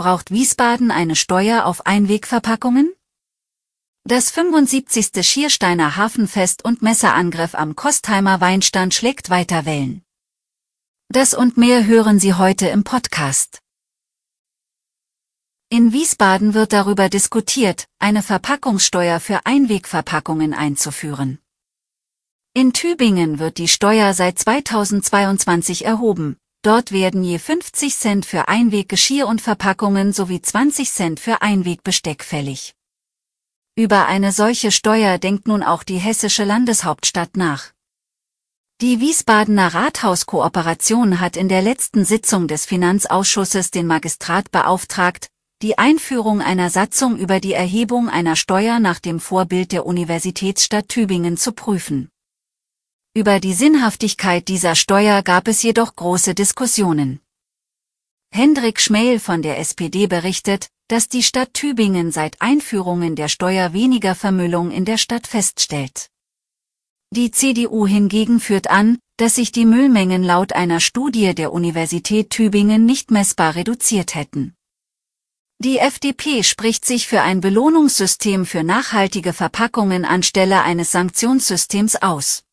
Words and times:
Braucht 0.00 0.30
Wiesbaden 0.30 0.90
eine 0.90 1.14
Steuer 1.14 1.66
auf 1.66 1.84
Einwegverpackungen? 1.84 2.90
Das 4.04 4.30
75. 4.30 5.10
Schiersteiner 5.20 5.96
Hafenfest 5.96 6.64
und 6.64 6.80
Messerangriff 6.80 7.54
am 7.54 7.76
Kostheimer 7.76 8.40
Weinstand 8.40 8.94
schlägt 8.94 9.28
weiter 9.28 9.66
Wellen. 9.66 10.02
Das 11.10 11.34
und 11.34 11.58
mehr 11.58 11.84
hören 11.84 12.18
Sie 12.18 12.32
heute 12.32 12.68
im 12.68 12.82
Podcast. 12.82 13.60
In 15.68 15.92
Wiesbaden 15.92 16.54
wird 16.54 16.72
darüber 16.72 17.10
diskutiert, 17.10 17.86
eine 17.98 18.22
Verpackungssteuer 18.22 19.20
für 19.20 19.44
Einwegverpackungen 19.44 20.54
einzuführen. 20.54 21.40
In 22.54 22.72
Tübingen 22.72 23.38
wird 23.38 23.58
die 23.58 23.68
Steuer 23.68 24.14
seit 24.14 24.38
2022 24.38 25.84
erhoben, 25.84 26.39
Dort 26.62 26.92
werden 26.92 27.24
je 27.24 27.38
50 27.38 27.96
Cent 27.96 28.26
für 28.26 28.48
Einweggeschirr 28.48 29.26
und 29.26 29.40
Verpackungen 29.40 30.12
sowie 30.12 30.42
20 30.42 30.90
Cent 30.90 31.18
für 31.18 31.40
Einwegbesteck 31.40 32.22
fällig. 32.22 32.74
Über 33.76 34.06
eine 34.06 34.30
solche 34.30 34.70
Steuer 34.70 35.16
denkt 35.16 35.48
nun 35.48 35.62
auch 35.62 35.84
die 35.84 35.96
hessische 35.96 36.44
Landeshauptstadt 36.44 37.38
nach. 37.38 37.70
Die 38.82 39.00
Wiesbadener 39.00 39.72
Rathauskooperation 39.72 41.18
hat 41.18 41.38
in 41.38 41.48
der 41.48 41.62
letzten 41.62 42.04
Sitzung 42.04 42.46
des 42.46 42.66
Finanzausschusses 42.66 43.70
den 43.70 43.86
Magistrat 43.86 44.50
beauftragt, 44.50 45.28
die 45.62 45.78
Einführung 45.78 46.42
einer 46.42 46.68
Satzung 46.68 47.16
über 47.16 47.40
die 47.40 47.54
Erhebung 47.54 48.10
einer 48.10 48.36
Steuer 48.36 48.80
nach 48.80 48.98
dem 48.98 49.18
Vorbild 49.18 49.72
der 49.72 49.86
Universitätsstadt 49.86 50.88
Tübingen 50.88 51.38
zu 51.38 51.52
prüfen. 51.52 52.10
Über 53.12 53.40
die 53.40 53.54
Sinnhaftigkeit 53.54 54.46
dieser 54.46 54.76
Steuer 54.76 55.22
gab 55.22 55.48
es 55.48 55.64
jedoch 55.64 55.96
große 55.96 56.32
Diskussionen. 56.32 57.18
Hendrik 58.32 58.80
Schmähl 58.80 59.18
von 59.18 59.42
der 59.42 59.58
SPD 59.58 60.06
berichtet, 60.06 60.68
dass 60.86 61.08
die 61.08 61.24
Stadt 61.24 61.52
Tübingen 61.52 62.12
seit 62.12 62.40
Einführungen 62.40 63.16
der 63.16 63.26
Steuer 63.26 63.72
weniger 63.72 64.14
Vermüllung 64.14 64.70
in 64.70 64.84
der 64.84 64.96
Stadt 64.96 65.26
feststellt. 65.26 66.08
Die 67.12 67.32
CDU 67.32 67.84
hingegen 67.84 68.38
führt 68.38 68.70
an, 68.70 69.00
dass 69.16 69.34
sich 69.34 69.50
die 69.50 69.66
Müllmengen 69.66 70.22
laut 70.22 70.52
einer 70.52 70.78
Studie 70.78 71.34
der 71.34 71.52
Universität 71.52 72.30
Tübingen 72.30 72.86
nicht 72.86 73.10
messbar 73.10 73.56
reduziert 73.56 74.14
hätten. 74.14 74.54
Die 75.58 75.78
FDP 75.78 76.44
spricht 76.44 76.84
sich 76.84 77.08
für 77.08 77.22
ein 77.22 77.40
Belohnungssystem 77.40 78.46
für 78.46 78.62
nachhaltige 78.62 79.32
Verpackungen 79.32 80.04
anstelle 80.04 80.62
eines 80.62 80.92
Sanktionssystems 80.92 81.96
aus. 81.96 82.44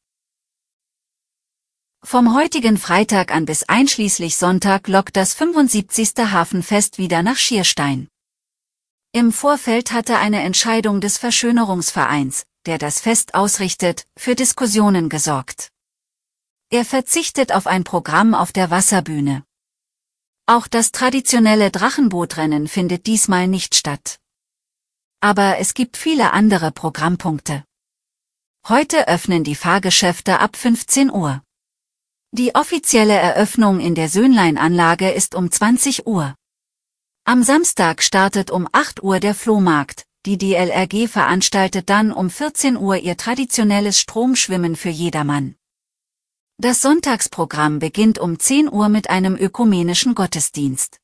Vom 2.10 2.34
heutigen 2.34 2.78
Freitag 2.78 3.36
an 3.36 3.44
bis 3.44 3.64
einschließlich 3.64 4.38
Sonntag 4.38 4.88
lockt 4.88 5.18
das 5.18 5.34
75. 5.34 6.14
Hafenfest 6.32 6.98
wieder 6.98 7.22
nach 7.22 7.36
Schierstein. 7.36 8.08
Im 9.12 9.34
Vorfeld 9.34 9.92
hatte 9.92 10.18
eine 10.18 10.42
Entscheidung 10.42 11.02
des 11.02 11.18
Verschönerungsvereins, 11.18 12.46
der 12.66 12.78
das 12.78 13.02
Fest 13.02 13.34
ausrichtet, 13.36 14.08
für 14.18 14.36
Diskussionen 14.36 15.10
gesorgt. 15.10 15.68
Er 16.70 16.86
verzichtet 16.86 17.52
auf 17.52 17.68
ein 17.68 17.84
Programm 17.84 18.34
auf 18.34 18.54
der 18.54 18.72
Wasserbühne. 18.72 19.44
Auch 20.46 20.68
das 20.68 20.94
traditionelle 20.94 21.72
Drachenbootrennen 21.72 22.70
findet 22.70 23.06
diesmal 23.06 23.50
nicht 23.50 23.76
statt. 23.76 24.18
Aber 25.20 25.58
es 25.58 25.74
gibt 25.74 25.98
viele 25.98 26.32
andere 26.32 26.72
Programmpunkte. 26.72 27.66
Heute 28.66 29.10
öffnen 29.10 29.44
die 29.44 29.56
Fahrgeschäfte 29.56 30.40
ab 30.40 30.56
15 30.56 31.12
Uhr. 31.12 31.42
Die 32.32 32.56
offizielle 32.56 33.14
Eröffnung 33.14 33.80
in 33.80 33.96
der 33.96 34.10
Söhnlein-Anlage 34.10 35.12
ist 35.12 35.34
um 35.34 35.50
20 35.50 36.08
Uhr. 36.08 36.36
Am 37.24 37.42
Samstag 37.42 38.04
startet 38.04 38.52
um 38.52 38.68
8 38.74 39.02
Uhr 39.02 39.22
der 39.22 39.34
Flohmarkt. 39.34 40.04
Die 40.26 40.38
DLRG 40.38 41.08
veranstaltet 41.08 41.90
dann 41.90 42.12
um 42.12 42.30
14 42.30 42.76
Uhr 42.76 42.98
ihr 42.98 43.16
traditionelles 43.16 43.98
Stromschwimmen 43.98 44.76
für 44.76 44.90
jedermann. 44.90 45.56
Das 46.58 46.82
Sonntagsprogramm 46.82 47.80
beginnt 47.80 48.20
um 48.20 48.38
10 48.38 48.70
Uhr 48.70 48.90
mit 48.90 49.10
einem 49.10 49.38
ökumenischen 49.38 50.14
Gottesdienst. 50.14 51.00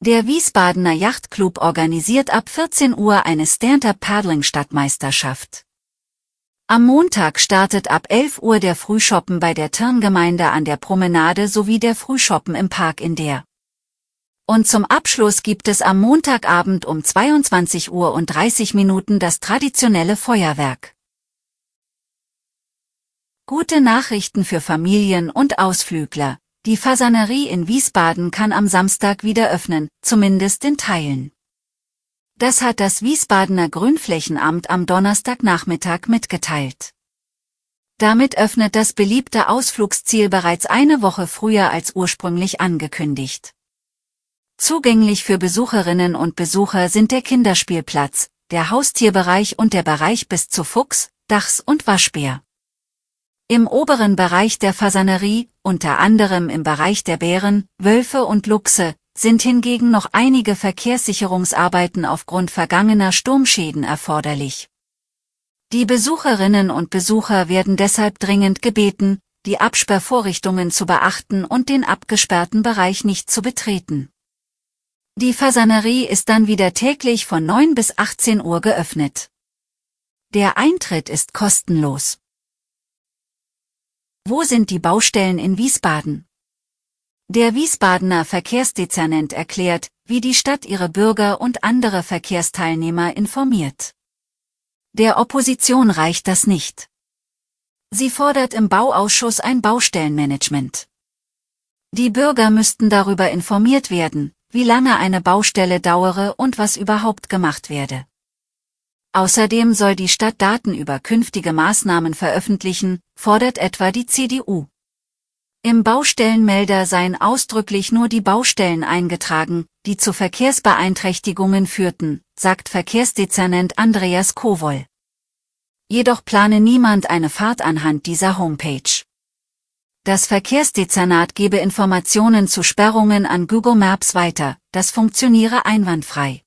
Der 0.00 0.26
Wiesbadener 0.26 0.92
Yachtclub 0.92 1.58
organisiert 1.58 2.32
ab 2.32 2.48
14 2.48 2.96
Uhr 2.96 3.26
eine 3.26 3.46
Stand-Up-Paddling-Stadtmeisterschaft. 3.46 5.66
Am 6.66 6.86
Montag 6.86 7.40
startet 7.40 7.90
ab 7.90 8.06
11 8.08 8.38
Uhr 8.38 8.58
der 8.58 8.74
Frühschoppen 8.74 9.38
bei 9.38 9.52
der 9.52 9.70
Turngemeinde 9.70 10.48
an 10.48 10.64
der 10.64 10.78
Promenade 10.78 11.46
sowie 11.46 11.78
der 11.78 11.94
Frühschoppen 11.94 12.54
im 12.54 12.70
Park 12.70 13.02
in 13.02 13.16
der. 13.16 13.44
Und 14.46 14.66
zum 14.66 14.86
Abschluss 14.86 15.42
gibt 15.42 15.68
es 15.68 15.82
am 15.82 16.00
Montagabend 16.00 16.86
um 16.86 17.04
22 17.04 17.92
Uhr 17.92 18.14
und 18.14 18.34
30 18.34 18.72
Minuten 18.72 19.18
das 19.18 19.40
traditionelle 19.40 20.16
Feuerwerk. 20.16 20.94
Gute 23.44 23.82
Nachrichten 23.82 24.46
für 24.46 24.62
Familien 24.62 25.28
und 25.28 25.58
Ausflügler. 25.58 26.38
Die 26.64 26.78
Fasanerie 26.78 27.46
in 27.46 27.68
Wiesbaden 27.68 28.30
kann 28.30 28.52
am 28.52 28.68
Samstag 28.68 29.22
wieder 29.22 29.50
öffnen, 29.50 29.90
zumindest 30.00 30.64
in 30.64 30.78
Teilen. 30.78 31.33
Das 32.44 32.60
hat 32.60 32.78
das 32.78 33.00
Wiesbadener 33.00 33.70
Grünflächenamt 33.70 34.68
am 34.68 34.84
Donnerstagnachmittag 34.84 36.08
mitgeteilt. 36.08 36.90
Damit 37.96 38.36
öffnet 38.36 38.76
das 38.76 38.92
beliebte 38.92 39.48
Ausflugsziel 39.48 40.28
bereits 40.28 40.66
eine 40.66 41.00
Woche 41.00 41.26
früher 41.26 41.70
als 41.70 41.96
ursprünglich 41.96 42.60
angekündigt. 42.60 43.54
Zugänglich 44.58 45.24
für 45.24 45.38
Besucherinnen 45.38 46.14
und 46.14 46.36
Besucher 46.36 46.90
sind 46.90 47.12
der 47.12 47.22
Kinderspielplatz, 47.22 48.28
der 48.50 48.68
Haustierbereich 48.68 49.58
und 49.58 49.72
der 49.72 49.82
Bereich 49.82 50.28
bis 50.28 50.50
zu 50.50 50.64
Fuchs, 50.64 51.08
Dachs 51.28 51.60
und 51.60 51.86
Waschbär. 51.86 52.42
Im 53.48 53.66
oberen 53.66 54.16
Bereich 54.16 54.58
der 54.58 54.74
Fasanerie, 54.74 55.48
unter 55.62 55.98
anderem 55.98 56.50
im 56.50 56.62
Bereich 56.62 57.04
der 57.04 57.16
Bären, 57.16 57.66
Wölfe 57.78 58.26
und 58.26 58.46
Luchse, 58.46 58.96
sind 59.16 59.42
hingegen 59.42 59.90
noch 59.90 60.06
einige 60.12 60.56
Verkehrssicherungsarbeiten 60.56 62.04
aufgrund 62.04 62.50
vergangener 62.50 63.12
Sturmschäden 63.12 63.84
erforderlich. 63.84 64.68
Die 65.72 65.86
Besucherinnen 65.86 66.70
und 66.70 66.90
Besucher 66.90 67.48
werden 67.48 67.76
deshalb 67.76 68.18
dringend 68.18 68.62
gebeten, 68.62 69.20
die 69.46 69.60
Absperrvorrichtungen 69.60 70.70
zu 70.70 70.86
beachten 70.86 71.44
und 71.44 71.68
den 71.68 71.84
abgesperrten 71.84 72.62
Bereich 72.62 73.04
nicht 73.04 73.30
zu 73.30 73.42
betreten. 73.42 74.10
Die 75.16 75.32
Fasanerie 75.32 76.06
ist 76.06 76.28
dann 76.28 76.48
wieder 76.48 76.74
täglich 76.74 77.26
von 77.26 77.46
9 77.46 77.74
bis 77.74 77.98
18 77.98 78.40
Uhr 78.40 78.60
geöffnet. 78.60 79.30
Der 80.30 80.58
Eintritt 80.58 81.08
ist 81.08 81.32
kostenlos. 81.32 82.18
Wo 84.26 84.42
sind 84.42 84.70
die 84.70 84.80
Baustellen 84.80 85.38
in 85.38 85.56
Wiesbaden? 85.58 86.26
Der 87.28 87.54
Wiesbadener 87.54 88.26
Verkehrsdezernent 88.26 89.32
erklärt, 89.32 89.88
wie 90.04 90.20
die 90.20 90.34
Stadt 90.34 90.66
ihre 90.66 90.90
Bürger 90.90 91.40
und 91.40 91.64
andere 91.64 92.02
Verkehrsteilnehmer 92.02 93.16
informiert. 93.16 93.94
Der 94.92 95.18
Opposition 95.18 95.90
reicht 95.90 96.28
das 96.28 96.46
nicht. 96.46 96.90
Sie 97.90 98.10
fordert 98.10 98.52
im 98.52 98.68
Bauausschuss 98.68 99.40
ein 99.40 99.62
Baustellenmanagement. 99.62 100.86
Die 101.92 102.10
Bürger 102.10 102.50
müssten 102.50 102.90
darüber 102.90 103.30
informiert 103.30 103.90
werden, 103.90 104.34
wie 104.50 104.64
lange 104.64 104.98
eine 104.98 105.22
Baustelle 105.22 105.80
dauere 105.80 106.34
und 106.36 106.58
was 106.58 106.76
überhaupt 106.76 107.30
gemacht 107.30 107.70
werde. 107.70 108.04
Außerdem 109.12 109.72
soll 109.72 109.96
die 109.96 110.08
Stadt 110.08 110.42
Daten 110.42 110.74
über 110.74 111.00
künftige 111.00 111.54
Maßnahmen 111.54 112.12
veröffentlichen, 112.12 113.00
fordert 113.18 113.56
etwa 113.56 113.92
die 113.92 114.04
CDU. 114.04 114.66
Im 115.66 115.82
Baustellenmelder 115.82 116.84
seien 116.84 117.18
ausdrücklich 117.18 117.90
nur 117.90 118.08
die 118.08 118.20
Baustellen 118.20 118.84
eingetragen, 118.84 119.64
die 119.86 119.96
zu 119.96 120.12
Verkehrsbeeinträchtigungen 120.12 121.66
führten, 121.66 122.20
sagt 122.38 122.68
Verkehrsdezernent 122.68 123.78
Andreas 123.78 124.34
Kowol. 124.34 124.84
Jedoch 125.88 126.22
plane 126.22 126.60
niemand 126.60 127.08
eine 127.08 127.30
Fahrt 127.30 127.62
anhand 127.62 128.04
dieser 128.04 128.36
Homepage. 128.36 129.04
das 130.04 130.26
Verkehrsdezernat 130.26 131.34
gebe 131.34 131.56
Informationen 131.56 132.46
zu 132.46 132.62
Sperrungen 132.62 133.24
an 133.24 133.46
Google 133.46 133.74
Maps 133.74 134.14
weiter, 134.14 134.58
das 134.70 134.90
funktioniere 134.90 135.64
einwandfrei. 135.64 136.42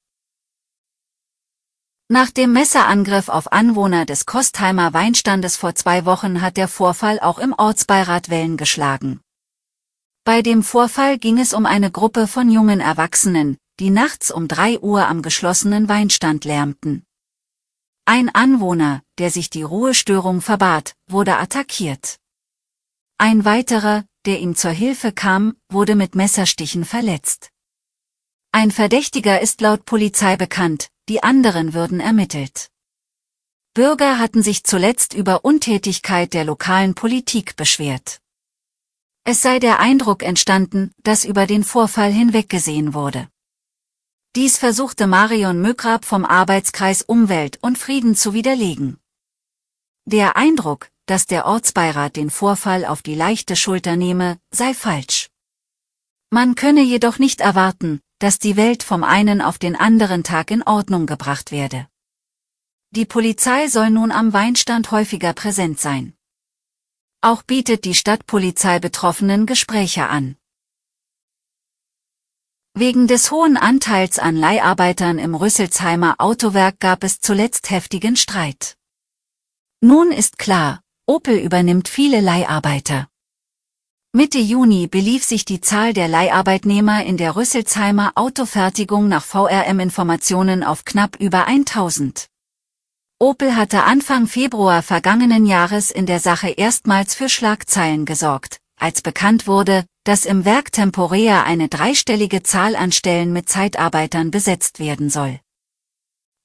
Nach 2.09 2.31
dem 2.31 2.54
Messerangriff 2.54 3.27
auf 3.27 3.51
Anwohner 3.51 4.06
des 4.06 4.25
Kostheimer 4.25 4.94
Weinstandes 4.94 5.57
vor 5.57 5.75
zwei 5.75 6.06
Wochen 6.06 6.42
hat 6.42 6.56
der 6.56 6.69
Vorfall 6.69 7.19
auch 7.19 7.38
im 7.38 7.51
Ortsbeirat 7.51 8.30
Wellen 8.30 8.56
geschlagen. 8.56 9.19
Bei 10.24 10.42
dem 10.42 10.63
Vorfall 10.63 11.18
ging 11.18 11.38
es 11.38 11.54
um 11.54 11.65
eine 11.65 11.92
Gruppe 11.92 12.27
von 12.27 12.50
jungen 12.50 12.80
Erwachsenen, 12.80 13.57
die 13.81 13.89
nachts 13.89 14.31
um 14.31 14.48
drei 14.48 14.80
Uhr 14.80 15.06
am 15.06 15.21
geschlossenen 15.21 15.89
Weinstand 15.89 16.45
lärmten. 16.45 17.04
Ein 18.06 18.33
Anwohner, 18.33 19.04
der 19.18 19.30
sich 19.30 19.50
die 19.50 19.63
Ruhestörung 19.63 20.39
verbat, 20.39 20.94
wurde 21.07 21.36
attackiert. 21.36 22.19
Ein 23.18 23.44
weiterer, 23.44 24.06
der 24.25 24.39
ihm 24.39 24.56
zur 24.56 24.71
Hilfe 24.71 25.12
kam, 25.12 25.57
wurde 25.68 25.95
mit 25.95 26.15
Messerstichen 26.15 26.86
verletzt. 26.86 27.50
Ein 28.54 28.71
Verdächtiger 28.71 29.42
ist 29.42 29.59
laut 29.59 29.83
Polizei 29.83 30.38
bekannt, 30.38 30.89
die 31.09 31.24
anderen 31.24 31.74
würden 31.74 32.00
ermittelt. 32.00 32.69
Bürger 33.74 34.19
hatten 34.19 34.42
sich 34.42 34.63
zuletzt 34.63 35.13
über 35.13 35.45
Untätigkeit 35.45 36.33
der 36.33 36.44
lokalen 36.44 36.95
Politik 36.95 37.56
beschwert. 37.56 38.21
Es 39.24 39.42
sei 39.42 39.59
der 39.59 39.80
Eindruck 39.80 40.24
entstanden, 40.24 40.92
dass 41.04 41.25
über 41.25 41.45
den 41.45 41.63
Vorfall 41.63 42.12
hinweggesehen 42.12 42.94
wurde. 42.94 43.27
Dies 44.36 44.57
versuchte 44.57 45.07
Marion 45.07 45.62
Mögrab 45.62 46.06
vom 46.06 46.25
Arbeitskreis 46.25 47.01
Umwelt 47.01 47.59
und 47.62 47.77
Frieden 47.77 48.15
zu 48.15 48.33
widerlegen. 48.33 48.98
Der 50.06 50.38
Eindruck, 50.38 50.89
dass 51.06 51.25
der 51.25 51.45
Ortsbeirat 51.45 52.15
den 52.15 52.30
Vorfall 52.30 52.86
auf 52.86 53.01
die 53.01 53.15
leichte 53.15 53.56
Schulter 53.56 53.95
nehme, 53.95 54.39
sei 54.51 54.74
falsch. 54.74 55.30
Man 56.30 56.56
könne 56.56 56.81
jedoch 56.81 57.19
nicht 57.19 57.42
erwarten, 57.42 58.01
dass 58.19 58.40
die 58.40 58.56
Welt 58.58 58.84
vom 58.84 59.04
einen 59.04 59.42
auf 59.42 59.58
den 59.58 59.75
anderen 59.75 60.24
Tag 60.24 60.52
in 60.52 60.64
Ordnung 60.64 61.06
gebracht 61.06 61.52
werde. 61.52 61.88
Die 62.92 63.06
Polizei 63.06 63.68
soll 63.68 63.90
nun 63.90 64.12
am 64.12 64.34
Weinstand 64.34 64.92
häufiger 64.92 65.34
präsent 65.34 65.80
sein. 65.80 66.14
Auch 67.22 67.44
bietet 67.44 67.84
die 67.86 67.94
Stadtpolizei 67.94 68.80
Betroffenen 68.80 69.46
Gespräche 69.46 70.08
an. 70.08 70.38
Wegen 72.74 73.08
des 73.08 73.31
hohen 73.31 73.58
Anteils 73.58 74.19
an 74.19 74.36
Leiharbeitern 74.36 75.18
im 75.18 75.34
Rüsselsheimer 75.34 76.16
Autowerk 76.19 76.80
gab 76.80 77.04
es 77.04 77.19
zuletzt 77.19 77.72
heftigen 77.72 78.16
Streit. 78.16 78.78
Nun 79.81 80.12
ist 80.12 80.38
klar, 80.38 80.81
Opel 81.08 81.40
übernimmt 81.40 81.88
viele 81.88 82.22
Leiharbeiter. 82.22 83.10
Mitte 84.13 84.39
Juni 84.39 84.88
belief 84.88 85.25
sich 85.25 85.44
die 85.44 85.59
Zahl 85.59 85.94
der 85.94 86.07
Leiharbeitnehmer 86.07 87.04
in 87.04 87.18
der 87.18 87.36
Rüsselsheimer 87.36 88.13
Autofertigung 88.15 89.09
nach 89.09 89.24
VRM-Informationen 89.24 90.63
auf 90.63 90.86
knapp 90.86 91.18
über 91.19 91.45
1000. 91.45 92.27
Opel 93.19 93.56
hatte 93.56 93.83
Anfang 93.83 94.27
Februar 94.27 94.81
vergangenen 94.81 95.45
Jahres 95.45 95.92
in 95.92 96.06
der 96.06 96.19
Sache 96.19 96.50
erstmals 96.50 97.15
für 97.15 97.27
Schlagzeilen 97.27 98.06
gesorgt, 98.06 98.59
als 98.80 99.01
bekannt 99.01 99.45
wurde, 99.45 99.86
dass 100.06 100.25
im 100.25 100.45
Werk 100.45 100.71
temporär 100.71 101.44
eine 101.44 101.68
dreistellige 101.68 102.44
Zahl 102.44 102.77
an 102.77 102.94
Stellen 102.94 103.33
mit 103.33 103.50
Zeitarbeitern 103.50 104.31
besetzt 104.31 104.80
werden 104.80 105.09
soll. 105.09 105.39